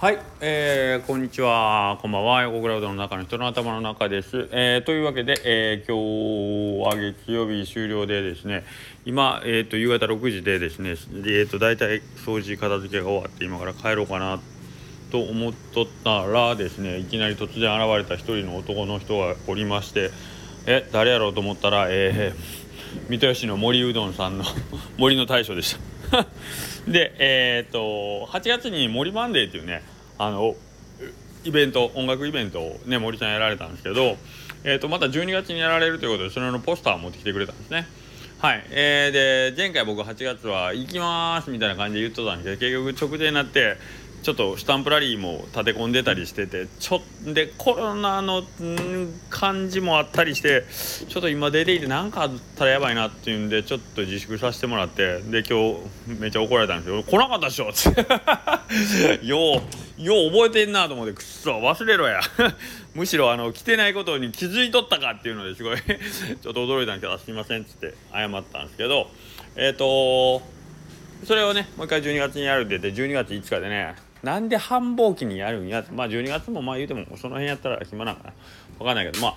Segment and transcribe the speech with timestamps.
[0.00, 4.48] はい、えー、こんにちは、こんばんは、横クラウドの中の人の頭の中です。
[4.52, 8.62] えー、というわけで、えー、今日は月曜日終了でですね、
[9.04, 14.38] 今、えーと、夕方6時でですね、えーと、大体掃除、片付けが終わって、今から帰ろうかな
[15.10, 20.12] と思っとったらですね、いきなり突然現れた一人の男の人がおりまして、
[20.66, 24.44] え、誰やろうと思ったら、えー、三豊市の森うどんさんの
[24.96, 25.76] 森の大将でし
[26.12, 26.28] た。
[26.86, 29.82] でえっ、と8月に森マンデーっていうね
[30.18, 30.54] あの
[31.44, 34.16] イベント音楽イベントをね森ちゃんやられたんですけど、
[34.64, 37.86] えーと、また12月にやられるということでそれのポスターを持ってきてくれたんですね。
[38.38, 43.76] はい、えー、で前回僕8月は行きますみたいな感じで言ってたんですけど結局直前になって
[44.22, 48.42] ちょっとスタンプラリーも立て込んでたりしててちょでコロナの
[49.30, 50.64] 感じもあったりして
[51.08, 55.74] ちょっと今出ていて何かあったらやばいなっていうんでちょっと自粛させてもらってで今
[56.14, 57.88] 日めっちゃ怒られたんですけど「来なかったっしょ」って。
[59.24, 59.62] よ
[59.98, 62.20] うよう覚えてんなと思ってくっそ忘れろや。
[62.94, 65.78] むしろあの来てないことに気づいとったかっていうのですごい。
[65.80, 69.10] ちょっと驚いたんですけど「すいません」っつって謝ったんですけど。
[69.56, 70.42] えっ、ー、と
[71.24, 75.84] それをねもう一回12月にやるって言って12月5日でねなんで繁忙期にやるんや。
[75.92, 78.32] まあ12月もまあ言うてもその辺やったら暇なんかな。
[78.78, 79.36] 分かんないけどまあ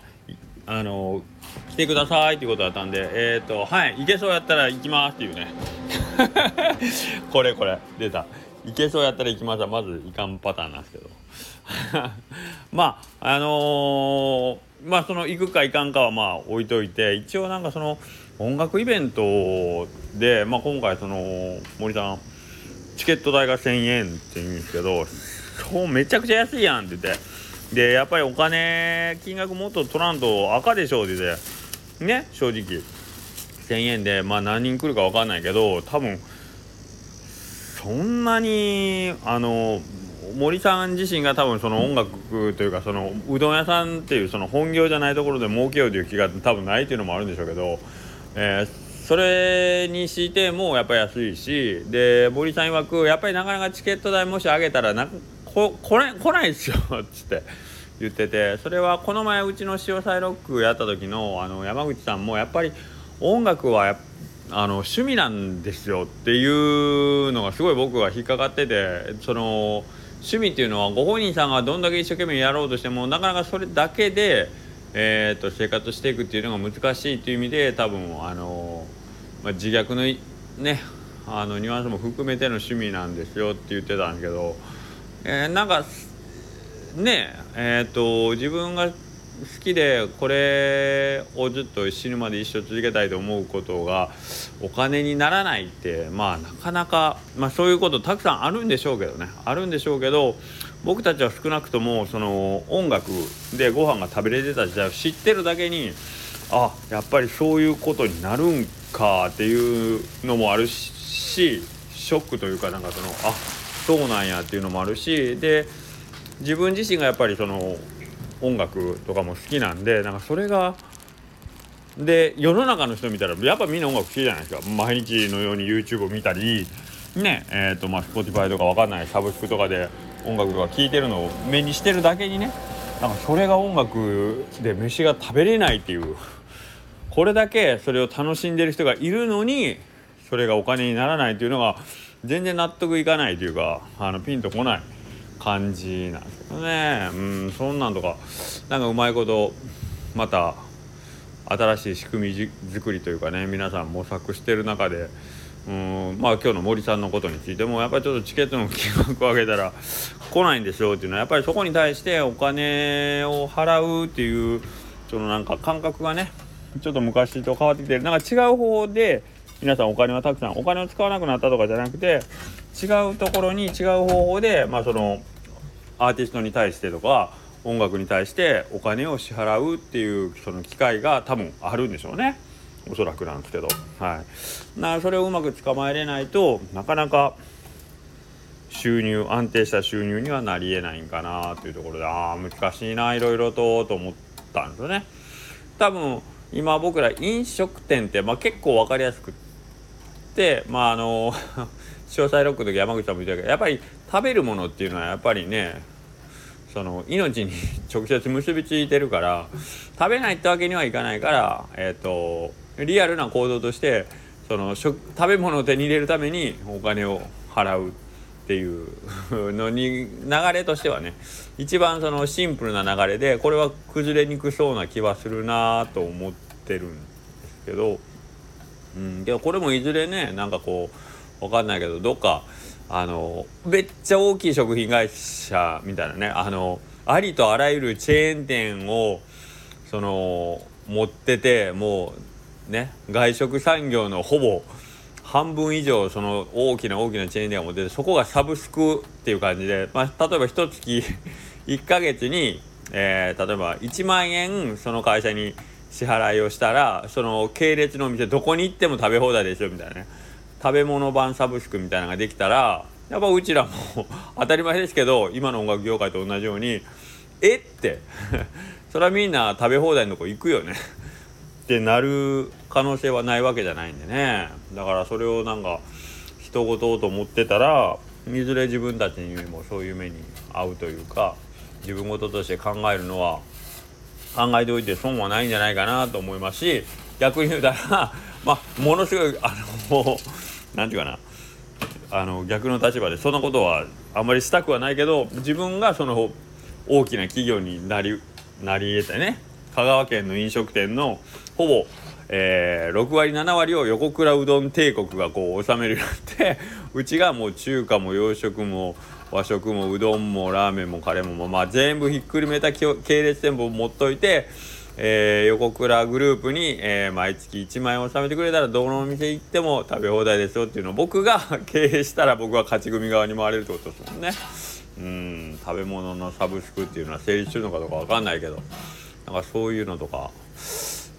[0.67, 1.21] あの
[1.71, 5.47] 来てくださいっていうことだったんでえっ、ー、とはい行けそうやったら行きますっていうね。
[7.31, 8.25] これこれ出た。
[8.63, 11.09] 行けそうやったら行きますはまずいかんパターンなんですけど。
[12.71, 17.97] まああのー、まあその行くか行かんかはまあ置いといて一応なんかその
[18.39, 22.19] 音楽イベントで、まあ、今回その森さん
[23.02, 27.19] チケット代が1000円って言うんですけどそうめちゃくちゃ安いやんって言って。
[27.73, 31.38] でやっぱりお金金額もっと取らんと赤でしょって言っ
[31.97, 32.83] てね正直。
[33.69, 36.19] 1000円でまあ何人来るか分かんないけど多分
[37.81, 39.81] そんなにあの
[40.38, 47.79] 森さん自身が多分その音楽というかそのうどん屋さんっていうその本業じゃないところで儲けようという気が多分ないっていうのもあるんでしょうけど、
[48.35, 55.05] えーそれにしてもやっぱり安いしで森さん曰くやっぱりなかなかチケット代もし上げたらな
[55.44, 57.44] こ来れ来ないですよっつって
[58.00, 62.71] 言っててそれはこの前うちの潮サイロックやった時のあの山口さんもやっぱり
[63.19, 63.97] 音楽は
[64.50, 69.83] あの趣味なんですよっていうのがすごい僕は引っかかっててその
[70.21, 74.47] 趣味っていうのはご本人さんがどんだけ一生懸命やろうとしてもなかなかそれだけで、
[74.94, 78.60] えーと、生活していくっていうのが難しいっていう意味で多分あの
[79.44, 80.03] まあ、自虐の
[80.63, 80.79] ね
[81.28, 84.56] あのニュアンスも含めての趣味なんですよって言ってたんですけど、
[85.24, 85.84] えー、なんか
[86.96, 88.96] ねえっ、ー、と自分が好
[89.59, 94.12] きでこれをずっと死ぬまで一生続けたいと思うことが
[94.62, 99.30] お金にならないってまあなかなか、まあ、そういうことたくさんあるんでしょうけどね。
[99.46, 100.35] あるんでしょうけど
[100.84, 103.12] 僕たちは少なくともその音楽
[103.57, 105.91] でご飯が食べれてた時代を知ってるだけに
[106.51, 111.63] あやっぱりそういうことになるんかっていうのもあるし
[111.94, 113.34] ショックというかなんかそのあ
[113.88, 115.66] そうなんやっていうのもあるしで
[116.41, 117.78] 自分自身がやっぱりその
[118.41, 120.75] 音楽とかも好きなんでなんかそれが
[121.97, 124.62] で世の中の人見たらやっぱみんな音楽好きじゃないですか。
[124.69, 126.68] 毎日のように YouTube を見たり
[127.16, 129.89] ねえっ、ー、とまあ Spotify とかわかんないサブスクとかで
[130.25, 132.51] 音楽とか聴いてるのを目にしてるだけにね
[133.01, 136.16] なんかそれが音楽で飯が食べれないっていう
[137.11, 139.77] これだけそれを楽しんでる人がいるのに
[140.29, 141.75] それがお金にならないというのが
[142.23, 144.81] 全然納得いかないというかあのピンとこない
[145.39, 147.09] 感じなんですけどね。
[147.13, 148.16] うんそんなんとか
[148.69, 149.51] なんかうまいこと
[150.16, 150.55] また
[151.47, 155.09] 新しい仕組み作りというかね皆さん模索してる中で
[155.67, 159.73] うんまあ今日の森さんのことについてもやっぱりちょっとチケットの金額を上げたら
[160.31, 164.61] 来ないんでしょうっていうのはやっぱりそこに対してお金を払うっていう
[165.09, 166.31] そのなんか感覚がね
[166.79, 168.03] ちょっと昔と変わってきてる。
[168.03, 169.23] なんか違う方法で
[169.61, 172.21] 皆さんお金はたくさんお金を使わなくなったとかじゃなくて
[172.81, 175.21] 違うところに違う方法でまあその
[176.00, 177.31] アーティストに対してとか
[177.63, 182.39] 音楽に対してお金を支払うっていうその機会が多分あるんでしょうね。
[182.89, 183.67] おそらくなんですけど。
[184.00, 184.24] は
[184.77, 184.79] い。
[184.79, 187.35] なそれをうまく捕まえれないとなかなか
[188.69, 194.13] 収入安定した収入にはなりえないんかなというところでああ難しいないろいろとと思っ
[194.53, 195.06] たんですよね。
[195.77, 196.21] 多分
[196.53, 199.33] 今僕ら飲食店って、まあ、結構分かりやすくっ
[200.36, 201.31] てまああの
[202.09, 203.80] 詳細ロックの時山口さんも言ったけどやっぱり
[204.12, 205.81] 食べるものっていうのはやっぱりね
[206.74, 207.51] その命に
[207.94, 209.48] 直接結びついてるから
[209.98, 212.53] 食べないってわけにはいかないからえっ、ー、と
[212.83, 214.06] リアルな行動として
[214.48, 217.21] その食食べ物を手に入れるためにお金を
[217.53, 217.94] 払う。
[218.51, 221.13] っていうのに流れとしてはね
[221.57, 227.98] 一番そのシンプルな流れでこれは崩れにくそうな気はするなと思ってるんですけど、
[228.98, 230.89] うん、でもこれもいずれねなんかこ
[231.39, 232.44] う分かんないけどどっか
[232.89, 239.21] あのめっちゃ大きい食品会社みたいなねあのありとあらゆるチェーン店を
[239.89, 242.13] その持ってても
[242.68, 244.62] うね外食産業のほぼ
[245.31, 251.04] 半分以上その大きな大きなチェーン店を持っててそこがサブスクっていう感じで、まあ、例えば一月
[251.68, 252.62] 1ヶ月に、
[252.92, 255.56] えー、例えば1万円その会社に
[255.89, 260.06] 支払いをしたらその系列のお店どこに行っても食べ放題でしょみたいなね。
[260.62, 263.69] 食べ物版サブスクみたいなのができたらやっぱうちらも
[264.38, 266.81] 当たり前ですけど今の音楽業界と同じように
[267.42, 268.00] えって。
[268.92, 270.74] それはみんな食べ放題のとこ行くよね。
[271.63, 274.50] ってなる可能性はないわけじゃないんでね。
[274.74, 275.80] だからそれをなんか
[276.40, 277.98] 人事と思ってたら
[278.28, 280.16] いずれ自分たちにもそういう目に
[280.50, 281.36] 遭うというか
[281.81, 283.40] 自分事として考えるのは
[284.36, 286.84] 考えておいて損はないんじゃないかなと思いますし
[287.19, 288.13] 逆に言うたら
[288.46, 289.54] まあものすごいあ
[289.90, 290.18] の
[290.75, 291.19] 何て言うかな。
[292.13, 296.31] あの逆の立場でそんなことはあんまりしたくはないけど自分がその
[296.88, 298.22] 大きな企業になり
[298.62, 299.40] なり得てね
[299.75, 301.19] 香川県の飲食店の
[301.62, 301.86] ほぼ、
[302.30, 306.60] えー、6割7割を横倉うどん帝国がこう治めるようになって
[306.96, 308.96] うちがもう中華も洋食も
[309.30, 314.48] 和食もうどんもラーメンもカレーも、まあ、全部ひっくるめた系列店舗を持っといて、
[314.98, 324.31] えー、横倉グループに、えー、毎月1万円納めてくれたらどのお店行っても食べ放題ですよっていうのを僕が 経営したら僕は勝ち組側に回れるってことですもんね。
[324.98, 328.62] うん食べ物のサブスクっていうのは成立するのかどうか分かんないけど
[329.25, 330.31] なんかそういうのとか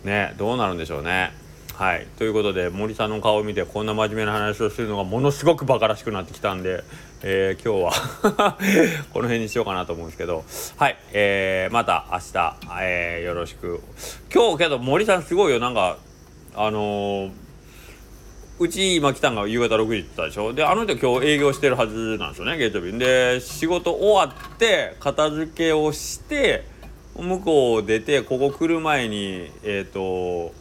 [0.04, 1.32] ねどうなるんでしょうね。
[1.74, 6.84] はい、ということで森さんの顔を見てこんな真面目な話をするのがものすごくバカらしくなってきたんで、
[7.22, 8.58] えー、今日は
[9.12, 10.44] この辺にしようかなと思うんですけど。
[10.76, 13.80] はい、えー、また明日、えー、よろしく。
[14.32, 15.60] 今日けど森さんすごいよ。
[15.60, 15.96] なんか
[16.54, 17.30] あの
[18.58, 20.52] うち今来たんが夕方6時って言ったでしょ？
[20.52, 22.96] であの人今日営業してるはずなんですよね月曜日。
[22.98, 26.70] で仕事終わって片付けをして
[27.16, 30.54] 向こう出てここ来る前にえっ、ー、と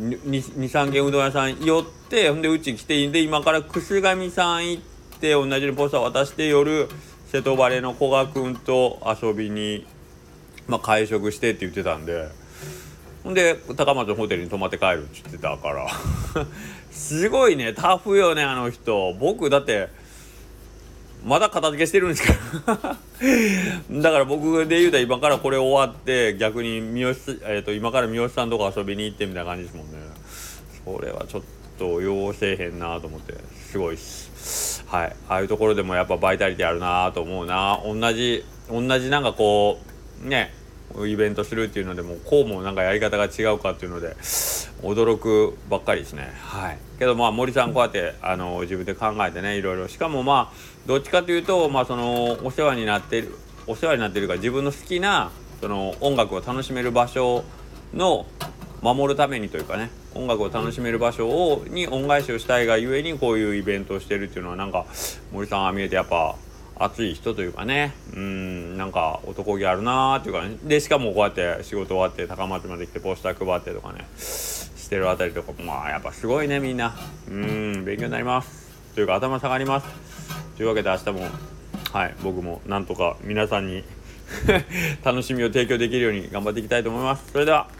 [0.00, 4.82] 23軒うどん屋さん寄ってほんでうち来ていいんで今から楠上さん行っ
[5.20, 6.88] て同じようにポスター渡して夜
[7.26, 9.86] 瀬戸晴れの古賀君と遊びに、
[10.66, 12.28] まあ、会食してって言ってたんで
[13.24, 15.86] ほんで高松のホテルに泊まって帰るって言ってたから。
[16.90, 19.12] すごいねタフよねあの人。
[19.20, 19.88] 僕だって
[21.24, 22.74] まだ片付けしてるんですけど。
[24.02, 29.98] だから僕で言うたら今からこれ終わって逆に三好、えーと、今から三好さんとか遊びに行ってみたいな感じですもんね。
[30.84, 31.42] それはちょっ
[31.78, 33.34] と要せえへんなと思って
[33.70, 34.84] すごいっす。
[34.86, 35.16] はい。
[35.28, 37.80] ああいうところでもやっぱバイタリティあるなと思うな。
[37.84, 39.80] 同じ同じなんかこ
[40.24, 40.54] うね。
[41.06, 44.16] イベントするっていうのでもこうもなんかやり方が違うかっていうので
[44.82, 46.32] 驚くばっかりですね。
[46.40, 46.78] はい。
[46.98, 49.88] けどまあ森さんこうやってあの自分で考えてねいろいろ。
[49.88, 50.56] しかもまあ
[50.86, 53.34] どっちかというとまあそのお世話になってる
[53.66, 55.30] お世話になってるか自分の好きな
[55.60, 57.44] その音楽を楽しめる場所
[57.94, 58.26] の
[58.80, 64.86] 守るためにというかね音楽を楽しめる場所をに恩返しをしたいがゆえにこういうイベントをしてるっていうのはなんか
[65.32, 66.36] 森さんが見えてやっぱ
[66.78, 67.94] 熱い人というかね。
[68.14, 70.56] うんなんか男気あるなーっていうかね。
[70.64, 74.06] でしかもこうやって仕事終わって高松まで来てポスター配ってとかね。
[74.16, 76.94] してるあたりとかまあやっぱすごいねみんな。
[77.28, 78.68] うん勉強になります。
[78.94, 79.86] というか頭下がります。
[80.56, 81.20] というわけで明日も
[81.92, 83.84] はい僕もなんとか皆さんに
[85.04, 87.32] 楽しみを提供できるように頑張っていきたいと思います。
[87.32, 87.77] それでは。